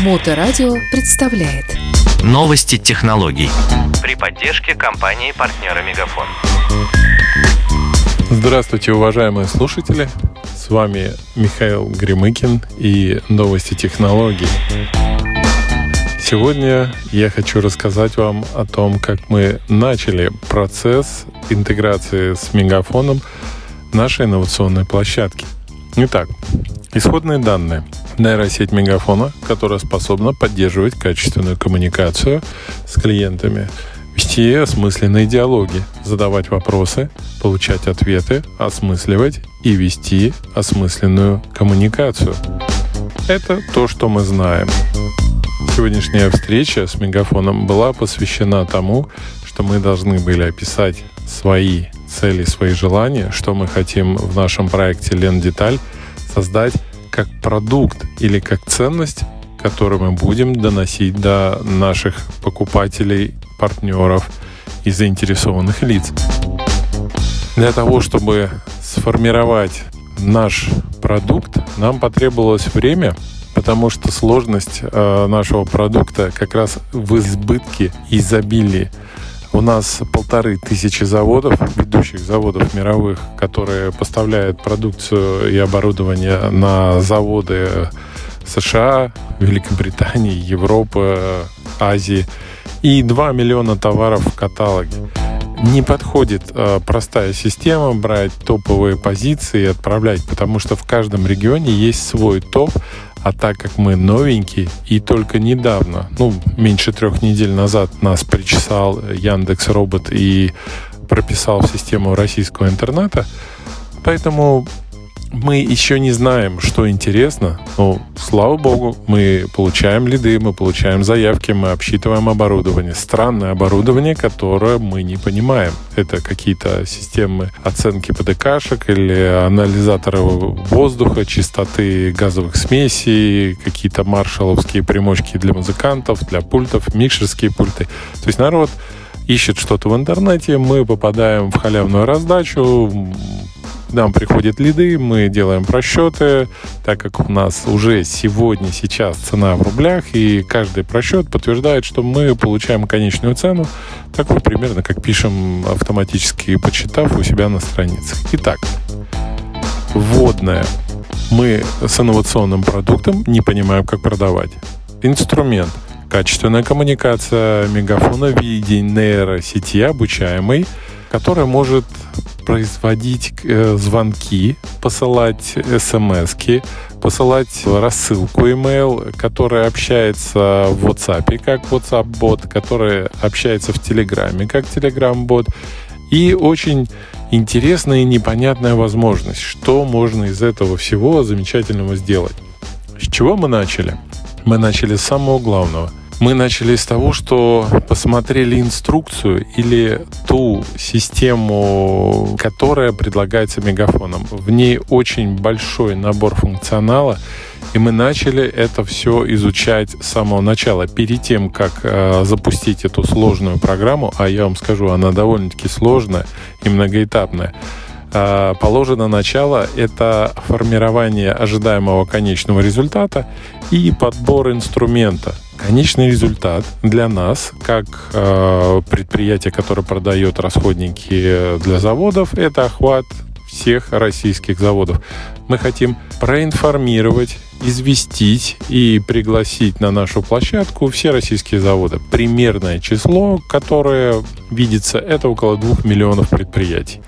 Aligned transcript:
Моторадио 0.00 0.74
представляет 0.90 1.64
Новости 2.22 2.78
технологий 2.78 3.50
при 4.02 4.14
поддержке 4.14 4.74
компании-партнера 4.74 5.82
Мегафон. 5.82 6.26
Здравствуйте, 8.30 8.92
уважаемые 8.92 9.46
слушатели! 9.46 10.08
С 10.56 10.70
вами 10.70 11.12
Михаил 11.34 11.86
Гремыкин 11.88 12.62
и 12.78 13.20
новости 13.28 13.74
технологий. 13.74 14.48
Сегодня 16.20 16.92
я 17.10 17.30
хочу 17.30 17.60
рассказать 17.60 18.16
вам 18.16 18.44
о 18.54 18.66
том, 18.66 18.98
как 18.98 19.30
мы 19.30 19.60
начали 19.68 20.30
процесс 20.48 21.24
интеграции 21.48 22.34
с 22.34 22.52
Мегафоном 22.54 23.20
нашей 23.92 24.26
инновационной 24.26 24.84
площадки. 24.84 25.46
Итак, 25.96 26.28
исходные 26.94 27.38
данные. 27.38 27.84
Нейросеть 28.18 28.72
Мегафона, 28.72 29.32
которая 29.46 29.78
способна 29.78 30.32
поддерживать 30.32 30.94
качественную 30.94 31.56
коммуникацию 31.56 32.42
с 32.86 33.00
клиентами, 33.00 33.68
вести 34.14 34.54
осмысленные 34.54 35.26
диалоги, 35.26 35.82
задавать 36.04 36.50
вопросы, 36.50 37.10
получать 37.40 37.86
ответы, 37.86 38.42
осмысливать 38.58 39.40
и 39.62 39.72
вести 39.72 40.32
осмысленную 40.54 41.42
коммуникацию. 41.54 42.34
Это 43.28 43.60
то, 43.74 43.88
что 43.88 44.08
мы 44.08 44.22
знаем. 44.22 44.68
Сегодняшняя 45.74 46.30
встреча 46.30 46.86
с 46.86 46.96
Мегафоном 46.96 47.66
была 47.66 47.92
посвящена 47.92 48.66
тому, 48.66 49.08
что 49.46 49.62
мы 49.62 49.78
должны 49.78 50.18
были 50.18 50.42
описать 50.42 51.02
свои 51.26 51.86
цели, 52.18 52.42
свои 52.42 52.70
желания, 52.70 53.30
что 53.30 53.54
мы 53.54 53.68
хотим 53.68 54.16
в 54.16 54.34
нашем 54.34 54.68
проекте 54.68 55.16
Лен 55.16 55.40
Деталь 55.40 55.78
создать 56.34 56.74
как 57.12 57.28
продукт 57.40 58.04
или 58.18 58.40
как 58.40 58.64
ценность, 58.66 59.20
которую 59.62 60.00
мы 60.02 60.12
будем 60.12 60.56
доносить 60.56 61.14
до 61.14 61.60
наших 61.62 62.16
покупателей, 62.42 63.34
партнеров 63.60 64.28
и 64.84 64.90
заинтересованных 64.90 65.82
лиц. 65.82 66.12
Для 67.54 67.70
того, 67.72 68.00
чтобы 68.00 68.50
сформировать 68.82 69.82
наш 70.18 70.70
продукт, 71.00 71.58
нам 71.76 72.00
потребовалось 72.00 72.66
время, 72.74 73.14
потому 73.54 73.90
что 73.90 74.10
сложность 74.10 74.80
э, 74.82 75.26
нашего 75.28 75.64
продукта 75.64 76.32
как 76.34 76.54
раз 76.56 76.78
в 76.92 77.16
избытке 77.18 77.92
изобилии. 78.10 78.90
У 79.52 79.60
нас 79.60 80.00
полторы 80.12 80.58
тысячи 80.58 81.04
заводов, 81.04 81.54
ведущих 81.76 82.20
заводов 82.20 82.74
мировых, 82.74 83.18
которые 83.36 83.92
поставляют 83.92 84.62
продукцию 84.62 85.52
и 85.52 85.58
оборудование 85.58 86.50
на 86.50 87.00
заводы 87.00 87.90
США, 88.46 89.12
Великобритании, 89.40 90.32
Европы, 90.32 91.18
Азии 91.80 92.26
и 92.82 93.02
2 93.02 93.32
миллиона 93.32 93.76
товаров 93.76 94.26
в 94.26 94.34
каталоге. 94.34 94.96
Не 95.62 95.82
подходит 95.82 96.52
э, 96.54 96.80
простая 96.86 97.32
система 97.32 97.92
брать 97.92 98.32
топовые 98.32 98.96
позиции 98.96 99.62
и 99.62 99.66
отправлять, 99.66 100.24
потому 100.24 100.60
что 100.60 100.76
в 100.76 100.84
каждом 100.84 101.26
регионе 101.26 101.72
есть 101.72 102.06
свой 102.06 102.40
топ, 102.40 102.70
а 103.24 103.32
так 103.32 103.56
как 103.56 103.76
мы 103.76 103.96
новенькие 103.96 104.68
и 104.86 105.00
только 105.00 105.40
недавно, 105.40 106.08
ну, 106.18 106.32
меньше 106.56 106.92
трех 106.92 107.22
недель 107.22 107.50
назад 107.50 108.02
нас 108.02 108.22
причесал 108.22 109.02
Яндекс 109.10 109.68
Робот 109.68 110.12
и 110.12 110.52
прописал 111.08 111.60
в 111.60 111.66
систему 111.66 112.14
российского 112.14 112.68
интернета, 112.68 113.26
поэтому 114.04 114.66
мы 115.32 115.56
еще 115.56 116.00
не 116.00 116.12
знаем, 116.12 116.60
что 116.60 116.88
интересно, 116.88 117.60
но, 117.76 118.00
слава 118.16 118.56
богу, 118.56 118.96
мы 119.06 119.46
получаем 119.54 120.06
лиды, 120.06 120.38
мы 120.40 120.52
получаем 120.52 121.04
заявки, 121.04 121.52
мы 121.52 121.70
обсчитываем 121.70 122.28
оборудование. 122.28 122.94
Странное 122.94 123.52
оборудование, 123.52 124.14
которое 124.14 124.78
мы 124.78 125.02
не 125.02 125.16
понимаем. 125.16 125.72
Это 125.96 126.22
какие-то 126.22 126.86
системы 126.86 127.50
оценки 127.62 128.12
ПДКшек 128.12 128.88
или 128.88 129.44
анализаторы 129.46 130.20
воздуха, 130.20 131.24
чистоты 131.24 132.12
газовых 132.12 132.56
смесей, 132.56 133.54
какие-то 133.54 134.04
маршаловские 134.04 134.82
примочки 134.82 135.36
для 135.36 135.52
музыкантов, 135.52 136.26
для 136.28 136.40
пультов, 136.40 136.94
микшерские 136.94 137.50
пульты. 137.50 137.84
То 138.20 138.26
есть 138.26 138.38
народ 138.38 138.70
ищет 139.26 139.58
что-то 139.58 139.90
в 139.90 139.96
интернете, 139.96 140.56
мы 140.58 140.84
попадаем 140.86 141.50
в 141.50 141.56
халявную 141.56 142.06
раздачу, 142.06 142.90
нам 143.92 144.12
приходят 144.12 144.60
лиды, 144.60 144.98
мы 144.98 145.28
делаем 145.28 145.64
просчеты, 145.64 146.48
так 146.84 147.00
как 147.00 147.20
у 147.20 147.32
нас 147.32 147.64
уже 147.66 148.04
сегодня, 148.04 148.70
сейчас 148.72 149.16
цена 149.16 149.56
в 149.56 149.62
рублях, 149.62 150.04
и 150.12 150.42
каждый 150.42 150.84
просчет 150.84 151.30
подтверждает, 151.30 151.84
что 151.84 152.02
мы 152.02 152.34
получаем 152.34 152.86
конечную 152.86 153.34
цену, 153.34 153.66
такую 154.14 154.40
примерно, 154.40 154.82
как 154.82 155.02
пишем 155.02 155.64
автоматически, 155.66 156.56
почитав 156.56 157.16
у 157.16 157.22
себя 157.22 157.48
на 157.48 157.60
странице. 157.60 158.16
Итак, 158.32 158.58
вводная. 159.94 160.64
Мы 161.30 161.62
с 161.86 162.00
инновационным 162.00 162.62
продуктом 162.62 163.22
не 163.26 163.40
понимаем, 163.40 163.84
как 163.84 164.00
продавать. 164.00 164.50
Инструмент– 165.02 165.70
качественная 166.10 166.62
коммуникация 166.62 167.68
мегафона 167.68 168.28
в 168.28 168.40
виде 168.40 168.80
нейросети 168.80 169.78
обучаемый, 169.78 170.66
которая 171.10 171.46
может 171.46 171.84
производить 172.48 173.34
э, 173.44 173.76
звонки, 173.76 174.56
посылать 174.80 175.54
смс 175.78 176.34
посылать 176.98 177.62
рассылку 177.66 178.48
email, 178.48 179.14
которая 179.14 179.68
общается 179.68 180.68
в 180.70 180.86
WhatsApp 180.86 181.38
как 181.44 181.64
WhatsApp-бот, 181.64 182.48
которая 182.48 183.10
общается 183.20 183.74
в 183.74 183.82
Телеграме 183.82 184.48
как 184.48 184.64
Telegram-бот. 184.64 185.48
И 186.10 186.32
очень 186.32 186.88
интересная 187.30 187.98
и 187.98 188.04
непонятная 188.04 188.74
возможность, 188.74 189.40
что 189.40 189.84
можно 189.84 190.24
из 190.24 190.40
этого 190.40 190.78
всего 190.78 191.22
замечательного 191.24 191.96
сделать. 191.96 192.36
С 192.98 193.12
чего 193.12 193.36
мы 193.36 193.48
начали? 193.48 193.98
Мы 194.46 194.56
начали 194.56 194.96
с 194.96 195.02
самого 195.02 195.38
главного– 195.38 195.90
мы 196.20 196.34
начали 196.34 196.74
с 196.74 196.84
того, 196.84 197.12
что 197.12 197.66
посмотрели 197.88 198.60
инструкцию 198.60 199.46
или 199.56 200.04
ту 200.26 200.64
систему, 200.76 202.36
которая 202.38 202.92
предлагается 202.92 203.60
мегафоном. 203.60 204.26
В 204.30 204.50
ней 204.50 204.80
очень 204.88 205.36
большой 205.36 205.94
набор 205.94 206.34
функционала, 206.34 207.18
и 207.72 207.78
мы 207.78 207.92
начали 207.92 208.42
это 208.44 208.84
все 208.84 209.32
изучать 209.34 209.90
с 209.90 210.08
самого 210.08 210.40
начала. 210.40 210.88
Перед 210.88 211.22
тем, 211.22 211.50
как 211.50 211.80
э, 211.84 212.24
запустить 212.24 212.84
эту 212.84 213.04
сложную 213.04 213.58
программу, 213.58 214.12
а 214.18 214.28
я 214.28 214.44
вам 214.44 214.56
скажу, 214.56 214.88
она 214.88 215.12
довольно-таки 215.12 215.68
сложная 215.68 216.26
и 216.62 216.68
многоэтапная, 216.68 217.54
э, 218.12 218.54
положено 218.60 219.06
начало— 219.06 219.68
это 219.76 220.32
формирование 220.48 221.30
ожидаемого 221.30 222.06
конечного 222.06 222.60
результата 222.60 223.26
и 223.70 223.92
подбор 223.92 224.50
инструмента— 224.50 225.36
Конечный 225.58 226.08
результат 226.08 226.64
для 226.82 227.08
нас, 227.08 227.52
как 227.62 227.84
э, 228.12 228.80
предприятие, 228.88 229.52
которое 229.52 229.82
продает 229.82 230.38
расходники 230.38 231.58
для 231.58 231.78
заводов, 231.80 232.34
это 232.34 232.64
охват 232.64 233.04
всех 233.48 233.92
российских 233.92 234.58
заводов. 234.58 235.00
Мы 235.48 235.58
хотим 235.58 235.96
проинформировать, 236.20 237.36
известить 237.62 238.56
и 238.68 239.00
пригласить 239.06 239.80
на 239.80 239.90
нашу 239.90 240.22
площадку 240.22 240.88
все 240.88 241.10
российские 241.10 241.60
заводы. 241.60 241.98
Примерное 242.10 242.78
число, 242.78 243.40
которое 243.48 244.22
видится, 244.50 244.98
это 244.98 245.28
около 245.28 245.56
двух 245.56 245.84
миллионов 245.84 246.28
предприятий 246.28 247.00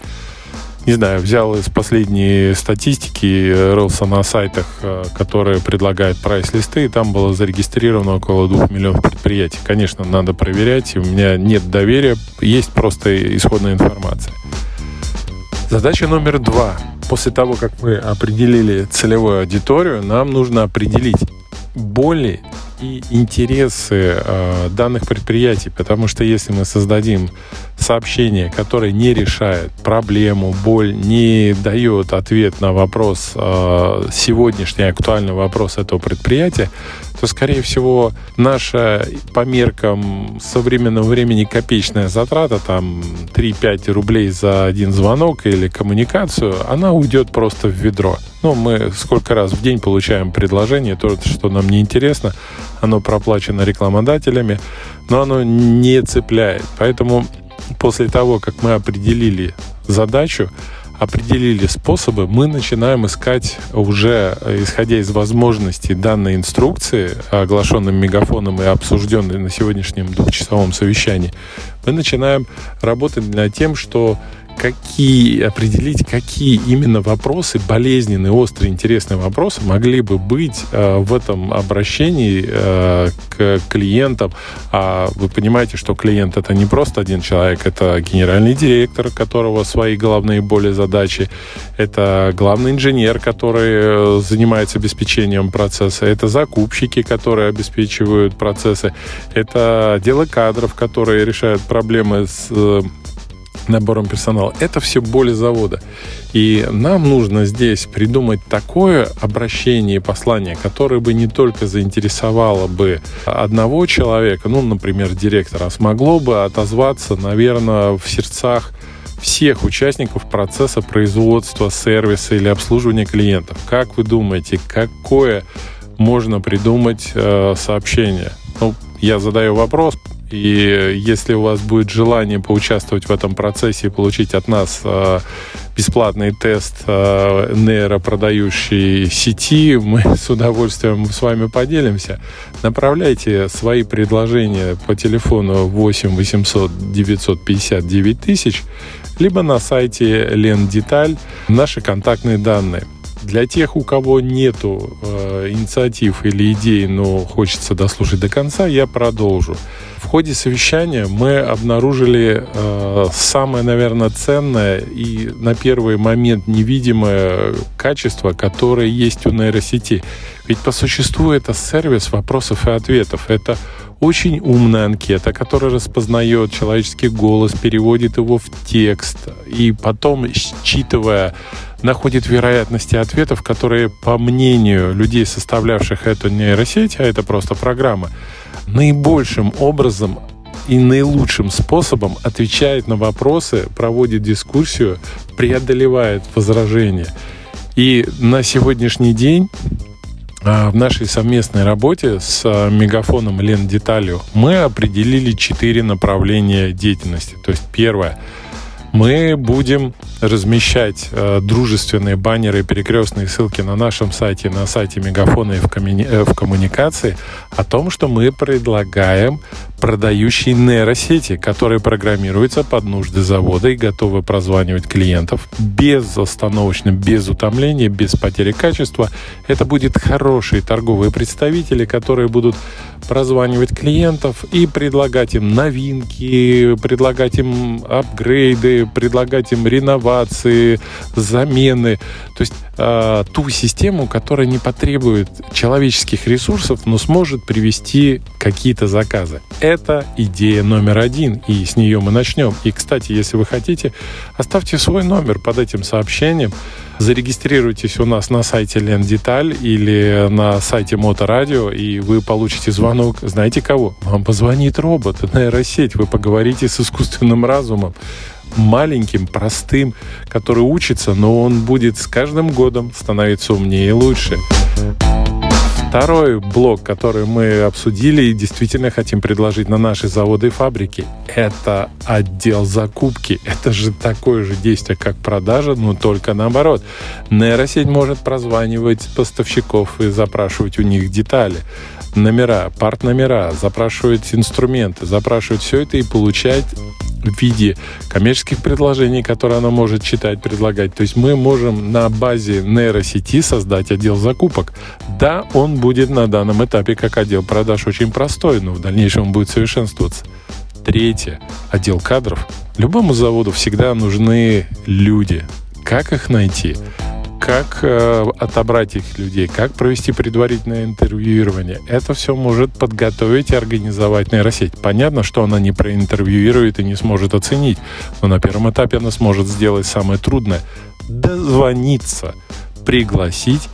не 0.86 0.94
знаю, 0.94 1.20
взял 1.20 1.54
из 1.54 1.68
последней 1.68 2.54
статистики, 2.54 3.72
рылся 3.74 4.06
на 4.06 4.22
сайтах, 4.22 4.66
э, 4.82 5.04
которые 5.16 5.60
предлагают 5.60 6.18
прайс-листы, 6.18 6.86
и 6.86 6.88
там 6.88 7.12
было 7.12 7.34
зарегистрировано 7.34 8.16
около 8.16 8.48
2 8.48 8.68
миллионов 8.70 9.02
предприятий. 9.02 9.58
Конечно, 9.64 10.04
надо 10.04 10.32
проверять, 10.32 10.96
у 10.96 11.00
меня 11.00 11.36
нет 11.36 11.70
доверия, 11.70 12.16
есть 12.40 12.70
просто 12.70 13.36
исходная 13.36 13.74
информация. 13.74 14.32
Задача 15.68 16.08
номер 16.08 16.38
два. 16.40 16.76
После 17.08 17.30
того, 17.30 17.54
как 17.54 17.72
мы 17.82 17.96
определили 17.96 18.84
целевую 18.90 19.40
аудиторию, 19.40 20.02
нам 20.02 20.30
нужно 20.32 20.64
определить 20.64 21.18
боли 21.74 22.40
и 22.80 23.02
интересы 23.10 24.16
э, 24.16 24.68
данных 24.70 25.06
предприятий, 25.06 25.70
потому 25.70 26.08
что 26.08 26.24
если 26.24 26.52
мы 26.52 26.64
создадим 26.64 27.30
сообщение, 27.90 28.52
которое 28.54 28.92
не 28.92 29.12
решает 29.12 29.72
проблему, 29.82 30.54
боль, 30.64 30.94
не 30.94 31.56
дает 31.64 32.12
ответ 32.12 32.60
на 32.60 32.72
вопрос, 32.72 33.32
э, 33.34 34.02
сегодняшний 34.12 34.84
актуальный 34.84 35.32
вопрос 35.32 35.76
этого 35.76 35.98
предприятия, 35.98 36.70
то, 37.20 37.26
скорее 37.26 37.62
всего, 37.62 38.12
наша 38.36 39.04
по 39.34 39.44
меркам 39.44 40.38
современного 40.40 41.08
времени 41.08 41.42
копеечная 41.42 42.06
затрата, 42.06 42.60
там 42.64 43.02
3-5 43.34 43.90
рублей 43.90 44.28
за 44.30 44.66
один 44.66 44.92
звонок 44.92 45.44
или 45.46 45.66
коммуникацию, 45.66 46.54
она 46.70 46.92
уйдет 46.92 47.32
просто 47.32 47.66
в 47.66 47.72
ведро. 47.72 48.18
Ну, 48.44 48.54
мы 48.54 48.92
сколько 48.94 49.34
раз 49.34 49.50
в 49.50 49.62
день 49.62 49.80
получаем 49.80 50.30
предложение, 50.30 50.94
то, 50.94 51.16
что 51.16 51.48
нам 51.50 51.68
не 51.68 51.80
интересно, 51.80 52.32
оно 52.80 53.00
проплачено 53.00 53.62
рекламодателями, 53.62 54.60
но 55.08 55.22
оно 55.22 55.42
не 55.42 56.00
цепляет. 56.02 56.62
Поэтому 56.78 57.26
после 57.78 58.08
того, 58.08 58.38
как 58.38 58.62
мы 58.62 58.72
определили 58.72 59.54
задачу, 59.86 60.50
определили 60.98 61.66
способы, 61.66 62.26
мы 62.26 62.46
начинаем 62.46 63.06
искать 63.06 63.58
уже, 63.72 64.36
исходя 64.60 64.98
из 64.98 65.10
возможностей 65.10 65.94
данной 65.94 66.34
инструкции, 66.34 67.16
оглашенным 67.30 67.94
мегафоном 67.94 68.60
и 68.60 68.66
обсужденной 68.66 69.38
на 69.38 69.48
сегодняшнем 69.48 70.12
двухчасовом 70.12 70.74
совещании, 70.74 71.32
мы 71.86 71.92
начинаем 71.92 72.46
работать 72.82 73.34
над 73.34 73.54
тем, 73.54 73.76
что 73.76 74.18
какие, 74.60 75.42
определить, 75.42 76.06
какие 76.06 76.60
именно 76.66 77.00
вопросы, 77.00 77.58
болезненные, 77.66 78.30
острые, 78.30 78.70
интересные 78.70 79.16
вопросы 79.16 79.62
могли 79.64 80.02
бы 80.02 80.18
быть 80.18 80.66
э, 80.70 80.98
в 80.98 81.14
этом 81.14 81.52
обращении 81.52 82.44
э, 82.46 83.08
к 83.30 83.60
клиентам. 83.70 84.32
А 84.70 85.08
вы 85.14 85.28
понимаете, 85.28 85.78
что 85.78 85.94
клиент 85.94 86.36
это 86.36 86.52
не 86.52 86.66
просто 86.66 87.00
один 87.00 87.22
человек, 87.22 87.64
это 87.64 88.00
генеральный 88.02 88.54
директор, 88.54 89.08
которого 89.08 89.64
свои 89.64 89.96
головные 89.96 90.42
боли, 90.42 90.72
задачи, 90.72 91.30
это 91.78 92.34
главный 92.36 92.72
инженер, 92.72 93.18
который 93.18 94.18
э, 94.18 94.20
занимается 94.20 94.78
обеспечением 94.78 95.50
процесса, 95.50 96.04
это 96.04 96.28
закупщики, 96.28 97.00
которые 97.00 97.48
обеспечивают 97.48 98.36
процессы, 98.36 98.92
это 99.34 99.94
отделы 99.94 100.26
кадров, 100.26 100.74
которые 100.74 101.24
решают 101.24 101.62
проблемы 101.62 102.26
с 102.26 102.48
э, 102.50 102.82
набором 103.68 104.06
персонала. 104.06 104.54
Это 104.60 104.80
все 104.80 105.00
боли 105.00 105.32
завода. 105.32 105.80
И 106.32 106.66
нам 106.70 107.08
нужно 107.08 107.44
здесь 107.44 107.86
придумать 107.86 108.40
такое 108.48 109.08
обращение 109.20 109.96
и 109.96 110.00
послание, 110.00 110.56
которое 110.60 111.00
бы 111.00 111.12
не 111.12 111.26
только 111.26 111.66
заинтересовало 111.66 112.66
бы 112.66 113.00
одного 113.24 113.86
человека, 113.86 114.48
ну, 114.48 114.62
например, 114.62 115.14
директора, 115.14 115.66
а 115.66 115.70
смогло 115.70 116.20
бы 116.20 116.44
отозваться, 116.44 117.16
наверное, 117.16 117.98
в 117.98 118.08
сердцах 118.08 118.72
всех 119.20 119.64
участников 119.64 120.28
процесса 120.28 120.80
производства, 120.80 121.70
сервиса 121.70 122.36
или 122.36 122.48
обслуживания 122.48 123.04
клиентов. 123.04 123.58
Как 123.68 123.96
вы 123.96 124.04
думаете, 124.04 124.58
какое 124.66 125.44
можно 125.98 126.40
придумать 126.40 127.12
э, 127.14 127.54
сообщение? 127.56 128.32
Ну, 128.60 128.74
я 129.00 129.18
задаю 129.18 129.54
вопрос, 129.54 129.96
и 130.30 130.94
если 130.96 131.34
у 131.34 131.42
вас 131.42 131.60
будет 131.60 131.90
желание 131.90 132.40
поучаствовать 132.40 133.06
в 133.06 133.12
этом 133.12 133.34
процессе 133.34 133.88
и 133.88 133.90
получить 133.90 134.34
от 134.34 134.48
нас 134.48 134.80
э, 134.84 135.20
бесплатный 135.76 136.32
тест 136.32 136.84
э, 136.86 137.52
нейропродающей 137.54 139.10
сети, 139.10 139.76
мы 139.76 140.16
с 140.16 140.30
удовольствием 140.30 141.06
с 141.06 141.22
вами 141.22 141.46
поделимся. 141.46 142.20
Направляйте 142.62 143.48
свои 143.48 143.82
предложения 143.82 144.76
по 144.86 144.94
телефону 144.94 145.66
8 145.66 146.10
800 146.16 146.92
950 146.92 147.86
9000, 147.86 148.62
либо 149.18 149.42
на 149.42 149.58
сайте 149.58 150.26
Лен 150.28 150.68
Деталь 150.68 151.16
наши 151.48 151.80
контактные 151.80 152.38
данные. 152.38 152.84
Для 153.22 153.46
тех, 153.46 153.76
у 153.76 153.82
кого 153.82 154.20
нету 154.20 154.96
э, 155.02 155.48
инициатив 155.50 156.24
или 156.24 156.52
идей, 156.52 156.86
но 156.86 157.18
хочется 157.18 157.74
дослушать 157.74 158.20
до 158.20 158.28
конца, 158.28 158.66
я 158.66 158.86
продолжу. 158.86 159.56
В 159.98 160.06
ходе 160.06 160.34
совещания 160.34 161.06
мы 161.06 161.38
обнаружили 161.38 162.46
э, 162.52 163.06
самое, 163.12 163.62
наверное, 163.62 164.08
ценное 164.08 164.78
и 164.78 165.30
на 165.34 165.54
первый 165.54 165.98
момент 165.98 166.46
невидимое 166.46 167.54
качество, 167.76 168.32
которое 168.32 168.88
есть 168.88 169.26
у 169.26 169.30
нейросети. 169.30 170.02
Ведь 170.48 170.58
по 170.58 170.72
существу 170.72 171.30
это 171.32 171.52
сервис 171.52 172.10
вопросов 172.12 172.66
и 172.66 172.70
ответов. 172.70 173.28
Это 173.28 173.58
очень 174.00 174.40
умная 174.40 174.86
анкета, 174.86 175.32
которая 175.32 175.70
распознает 175.70 176.52
человеческий 176.52 177.08
голос, 177.08 177.52
переводит 177.52 178.16
его 178.16 178.38
в 178.38 178.44
текст 178.64 179.28
и 179.46 179.72
потом, 179.72 180.26
считывая 180.32 181.34
находит 181.82 182.26
вероятности 182.26 182.96
ответов, 182.96 183.42
которые, 183.42 183.90
по 183.90 184.18
мнению 184.18 184.94
людей, 184.94 185.26
составлявших 185.26 186.06
эту 186.06 186.30
нейросеть, 186.30 186.96
а 186.98 187.04
это 187.04 187.22
просто 187.22 187.54
программа, 187.54 188.10
наибольшим 188.66 189.52
образом 189.58 190.18
и 190.68 190.78
наилучшим 190.78 191.50
способом 191.50 192.16
отвечает 192.22 192.86
на 192.86 192.96
вопросы, 192.96 193.68
проводит 193.76 194.22
дискуссию, 194.22 194.98
преодолевает 195.36 196.22
возражения. 196.34 197.06
И 197.76 198.06
на 198.18 198.42
сегодняшний 198.42 199.14
день 199.14 199.48
в 200.42 200.74
нашей 200.74 201.06
совместной 201.06 201.64
работе 201.64 202.20
с 202.20 202.42
а, 202.44 202.70
Мегафоном 202.70 203.40
Лен 203.40 203.68
Деталью 203.68 204.20
мы 204.34 204.56
определили 204.56 205.32
четыре 205.32 205.82
направления 205.82 206.72
деятельности. 206.72 207.36
То 207.44 207.50
есть 207.50 207.64
первое– 207.72 208.18
мы 208.92 209.36
будем 209.36 209.94
размещать 210.20 211.08
э, 211.12 211.40
дружественные 211.42 212.16
баннеры 212.16 212.60
и 212.60 212.62
перекрестные 212.62 213.26
ссылки 213.26 213.60
на 213.60 213.76
нашем 213.76 214.12
сайте, 214.12 214.50
на 214.50 214.66
сайте 214.66 215.00
Мегафона 215.00 215.52
и 215.52 215.58
в, 215.58 215.66
коммуни- 215.66 216.06
э, 216.06 216.24
в 216.24 216.34
коммуникации 216.34 217.16
о 217.50 217.64
том, 217.64 217.90
что 217.90 218.08
мы 218.08 218.32
предлагаем 218.32 219.40
продающие 219.80 220.54
нейросети, 220.54 221.36
которые 221.36 221.80
программируются 221.80 222.64
под 222.64 222.84
нужды 222.84 223.22
завода 223.22 223.70
и 223.70 223.76
готовы 223.76 224.22
прозванивать 224.22 224.86
клиентов 224.86 225.48
безостановочно, 225.58 226.90
без 226.90 227.28
утомления, 227.28 227.88
без 227.88 228.12
потери 228.12 228.52
качества. 228.52 229.10
Это 229.48 229.64
будет 229.64 229.96
хорошие 229.96 230.60
торговые 230.60 231.10
представители, 231.10 231.86
которые 231.86 232.28
будут 232.28 232.56
прозванивать 233.08 233.70
клиентов 233.70 234.44
и 234.52 234.66
предлагать 234.66 235.34
им 235.34 235.54
новинки, 235.54 236.76
предлагать 236.82 237.38
им 237.38 237.82
апгрейды, 237.88 238.86
предлагать 238.86 239.52
им 239.52 239.66
реновации, 239.66 240.09
замены. 241.14 241.98
То 242.36 242.42
есть 242.42 242.54
э, 242.78 243.24
ту 243.32 243.48
систему, 243.50 244.06
которая 244.06 244.46
не 244.46 244.58
потребует 244.58 245.28
человеческих 245.52 246.26
ресурсов, 246.26 246.86
но 246.86 246.98
сможет 246.98 247.44
привести 247.44 248.22
какие-то 248.38 248.86
заказы. 248.86 249.40
Это 249.60 250.04
идея 250.16 250.62
номер 250.62 250.98
один, 250.98 251.42
и 251.46 251.64
с 251.64 251.76
нее 251.76 252.00
мы 252.00 252.10
начнем. 252.10 252.54
И, 252.64 252.72
кстати, 252.72 253.12
если 253.12 253.36
вы 253.36 253.44
хотите, 253.44 253.92
оставьте 254.36 254.78
свой 254.78 255.04
номер 255.04 255.38
под 255.38 255.58
этим 255.58 255.82
сообщением, 255.82 256.52
зарегистрируйтесь 256.98 257.98
у 257.98 258.06
нас 258.06 258.30
на 258.30 258.42
сайте 258.42 258.78
Лен 258.78 259.02
Деталь 259.02 259.56
или 259.60 260.28
на 260.30 260.60
сайте 260.60 260.96
Моторадио, 260.96 261.70
и 261.70 262.00
вы 262.00 262.20
получите 262.20 262.72
звонок. 262.72 263.18
Знаете 263.22 263.62
кого? 263.62 263.94
Вам 264.02 264.24
позвонит 264.24 264.78
робот, 264.78 265.34
нейросеть. 265.34 265.94
Вы 265.94 266.06
поговорите 266.06 266.68
с 266.68 266.80
искусственным 266.80 267.44
разумом 267.44 267.94
маленьким, 268.56 269.26
простым, 269.26 269.94
который 270.28 270.60
учится, 270.60 271.14
но 271.14 271.42
он 271.42 271.60
будет 271.60 271.98
с 271.98 272.06
каждым 272.06 272.50
годом 272.50 272.92
становиться 272.94 273.54
умнее 273.54 273.88
и 273.88 273.92
лучше. 273.92 274.36
Второй 275.88 276.38
блок, 276.38 276.84
который 276.84 277.26
мы 277.26 277.62
обсудили 277.62 278.22
и 278.22 278.32
действительно 278.32 278.92
хотим 278.92 279.20
предложить 279.20 279.68
на 279.68 279.76
наши 279.76 280.06
заводы 280.06 280.46
и 280.46 280.50
фабрики, 280.50 281.04
это 281.34 281.90
отдел 282.04 282.64
закупки. 282.64 283.40
Это 283.44 283.72
же 283.72 283.90
такое 283.92 284.44
же 284.44 284.54
действие, 284.54 284.96
как 284.96 285.16
продажа, 285.16 285.74
но 285.74 285.94
только 285.94 286.32
наоборот. 286.32 286.84
Нейросеть 287.30 287.88
может 287.88 288.20
прозванивать 288.20 289.08
поставщиков 289.16 290.00
и 290.00 290.10
запрашивать 290.10 290.78
у 290.78 290.82
них 290.82 291.10
детали 291.10 291.56
номера, 292.14 292.70
парт-номера, 292.78 293.52
запрашивать 293.60 294.32
инструменты, 294.32 295.06
запрашивать 295.06 295.62
все 295.62 295.80
это 295.80 295.96
и 295.96 296.02
получать 296.02 296.64
в 297.22 297.40
виде 297.40 297.76
коммерческих 298.08 298.58
предложений, 298.58 299.22
которые 299.22 299.58
она 299.58 299.70
может 299.70 300.02
читать, 300.02 300.42
предлагать. 300.42 300.94
То 300.94 301.02
есть 301.02 301.16
мы 301.16 301.36
можем 301.36 301.92
на 301.92 302.08
базе 302.08 302.62
нейросети 302.62 303.40
создать 303.40 303.90
отдел 303.90 304.16
закупок. 304.16 304.72
Да, 305.18 305.44
он 305.54 305.76
будет 305.76 306.10
на 306.10 306.26
данном 306.26 306.64
этапе 306.64 306.94
как 306.94 307.16
отдел 307.16 307.42
продаж 307.42 307.86
очень 307.86 308.10
простой, 308.12 308.60
но 308.60 308.72
в 308.72 308.80
дальнейшем 308.80 309.24
он 309.24 309.32
будет 309.32 309.50
совершенствоваться. 309.50 310.24
Третье. 310.84 311.40
Отдел 311.70 312.00
кадров. 312.00 312.46
Любому 312.78 313.12
заводу 313.12 313.52
всегда 313.52 313.94
нужны 313.94 314.66
люди. 314.86 315.44
Как 315.84 316.12
их 316.12 316.30
найти? 316.30 316.76
Как 317.40 317.78
э, 317.82 318.26
отобрать 318.38 318.96
их 318.96 319.18
людей, 319.18 319.48
как 319.48 319.72
провести 319.72 320.12
предварительное 320.12 320.84
интервьюирование. 320.84 321.80
Это 321.88 322.14
все 322.14 322.36
может 322.36 322.72
подготовить 322.72 323.50
и 323.50 323.56
организовать 323.56 324.30
нейросеть. 324.30 324.74
Понятно, 324.80 325.22
что 325.22 325.42
она 325.42 325.58
не 325.58 325.72
проинтервьюирует 325.72 326.78
и 326.78 326.84
не 326.84 326.94
сможет 326.94 327.34
оценить, 327.34 327.78
но 328.20 328.28
на 328.28 328.38
первом 328.38 328.70
этапе 328.70 328.98
она 328.98 329.10
сможет 329.10 329.46
сделать 329.48 329.86
самое 329.86 330.18
трудное– 330.20 330.60
дозвониться, 331.08 332.34
пригласить 332.84 333.68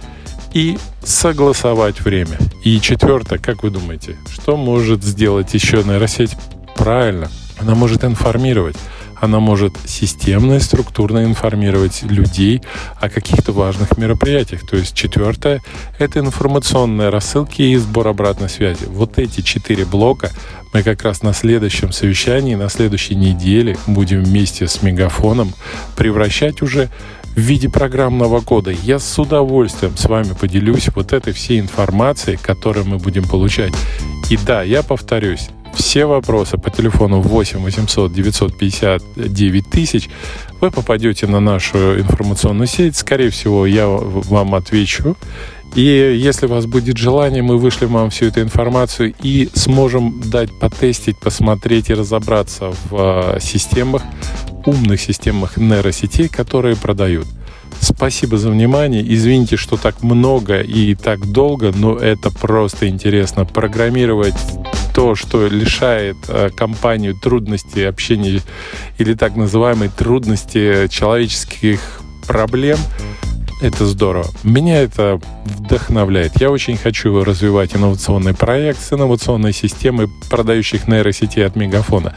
и 0.55 0.79
согласовать 1.05 2.01
время. 2.01 2.39
И 2.65 2.81
четвертое, 2.81 3.39
как 3.39 3.63
вы 3.63 3.71
думаете, 3.71 4.17
что 4.33 4.57
может 4.57 5.03
сделать 5.03 5.53
еще 5.53 5.83
нейросеть 5.83 6.37
правильно? 6.77 7.29
Она 7.59 7.75
может 7.75 8.05
информировать 8.05 8.77
она 9.21 9.41
может 9.41 9.75
системно 9.87 10.55
и 10.55 10.61
структурно 10.61 11.25
информировать 11.25 12.03
людей 12.03 12.63
о 13.01 13.09
каких-то 13.09 13.53
важных 13.53 13.97
мероприятиях. 13.97 14.67
То 14.67 14.77
есть 14.77 14.95
четвертое– 14.95 15.63
это 15.99 16.21
информационные 16.21 17.09
рассылки 17.09 17.63
и 17.63 17.77
сбор 17.77 18.09
обратной 18.09 18.49
связи. 18.49 18.85
Вот 18.87 19.19
эти 19.19 19.41
четыре 19.41 19.85
блока 19.85 20.31
мы 20.73 20.83
как 20.83 21.03
раз 21.03 21.23
на 21.23 21.33
следующем 21.33 21.93
совещании, 21.93 22.55
на 22.55 22.69
следующей 22.69 23.15
неделе 23.15 23.79
будем 23.87 24.23
вместе 24.23 24.69
с 24.69 24.83
Мегафоном 24.83 25.55
превращать 25.97 26.61
уже 26.61 26.91
в 27.37 27.41
виде 27.41 27.69
программного 27.69 28.41
кода. 28.41 28.71
Я 28.71 28.99
с 28.99 29.19
удовольствием 29.19 29.97
с 29.97 30.07
вами 30.07 30.35
поделюсь 30.39 30.89
вот 30.95 31.13
этой 31.13 31.33
всей 31.33 31.61
информацией, 31.61 32.39
которую 32.41 32.87
мы 32.87 32.99
будем 32.99 33.25
получать. 33.25 33.75
И 34.31 34.37
да, 34.39 34.63
я 34.63 34.83
повторюсь, 34.83 35.51
все 35.77 36.07
вопросы 36.07 36.59
по 36.59 36.71
телефону 36.71 37.21
8 37.21 37.61
800 37.61 38.13
950 38.13 39.03
тысяч 39.71 40.09
вы 40.61 40.71
попадете 40.71 41.27
на 41.27 41.41
нашу 41.41 42.01
информационную 42.01 42.67
сеть. 42.67 42.97
Скорее 42.97 43.31
всего, 43.31 43.67
я 43.67 43.87
вам 43.89 44.55
отвечу. 44.55 45.17
И 45.75 45.83
если 45.83 46.47
у 46.47 46.49
вас 46.49 46.65
будет 46.65 46.97
желание, 46.97 47.43
мы 47.43 47.59
вышлем 47.59 47.93
вам 47.93 48.09
всю 48.11 48.27
эту 48.27 48.41
информацию 48.41 49.13
и 49.23 49.51
сможем 49.53 50.23
дать 50.25 50.51
потестить, 50.59 51.19
посмотреть 51.19 51.91
и 51.91 51.95
разобраться 51.95 52.73
в 52.89 52.93
а, 52.93 53.39
системах, 53.41 54.03
умных 54.65 55.01
системах 55.01 55.59
нейросетей, 55.59 56.29
которые 56.29 56.77
продают. 56.77 57.27
Спасибо 57.81 58.39
за 58.39 58.51
внимание. 58.51 59.05
Извините, 59.07 59.57
что 59.57 59.77
так 59.77 60.03
много 60.03 60.61
и 60.61 60.95
так 60.95 61.31
долго, 61.31 61.73
но 61.77 61.97
это 61.97 62.31
просто 62.31 62.89
интересно. 62.89 63.45
Программировать 63.45 64.35
то, 64.97 65.15
что 65.15 65.47
лишает 65.47 66.17
э, 66.27 66.49
компанию 66.57 67.15
трудностей 67.15 67.85
общения 67.85 68.41
или 68.97 69.13
так 69.13 69.37
называемой 69.37 69.91
трудности 69.91 70.89
человеческих 70.89 72.01
проблем, 72.27 72.79
это 73.61 73.85
здорово. 73.85 74.27
Меня 74.43 74.81
это 74.81 75.21
вдохновляет. 75.45 76.41
Я 76.41 76.51
очень 76.51 76.79
хочу 76.79 77.23
развивать 77.25 77.77
инновационный 77.77 78.33
проект 78.33 78.81
с 78.81 78.91
инновационной 78.91 79.53
системой 79.53 80.09
продающих 80.31 80.89
нейросетей 80.89 81.45
от 81.45 81.57
Мегафона. 81.57 82.17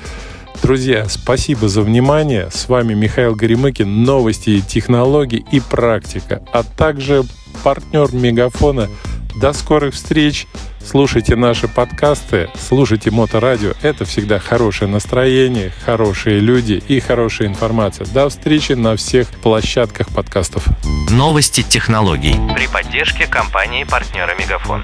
Друзья, 0.64 1.06
спасибо 1.10 1.68
за 1.68 1.82
внимание. 1.82 2.48
С 2.50 2.70
вами 2.70 2.94
Михаил 2.94 3.36
Горемыкин, 3.36 4.04
новости, 4.04 4.62
технологии 4.62 5.46
и 5.52 5.60
практика, 5.60 6.44
а 6.54 6.64
также 6.64 7.24
партнер 7.62 8.14
Мегафона. 8.14 8.88
До 9.36 9.54
скорых 9.54 9.94
встреч! 9.94 10.48
Слушайте 10.84 11.36
наши 11.36 11.68
подкасты, 11.68 12.50
слушайте 12.56 13.12
Моторадио. 13.12 13.74
Это 13.82 14.06
всегда 14.06 14.40
хорошее 14.40 14.90
настроение, 14.90 15.72
хорошие 15.86 16.40
люди 16.40 16.82
и 16.88 17.00
хорошая 17.00 17.48
информация. 17.48 18.08
До 18.08 18.30
встречи 18.30 18.74
на 18.74 18.96
всех 18.96 19.30
площадках 19.30 20.08
подкастов. 20.10 20.66
Новости 21.12 21.62
технологий 21.62 22.36
при 22.56 22.68
поддержке 22.68 23.28
компании 23.28 23.84
партнера 23.84 24.34
Мегафон. 24.40 24.84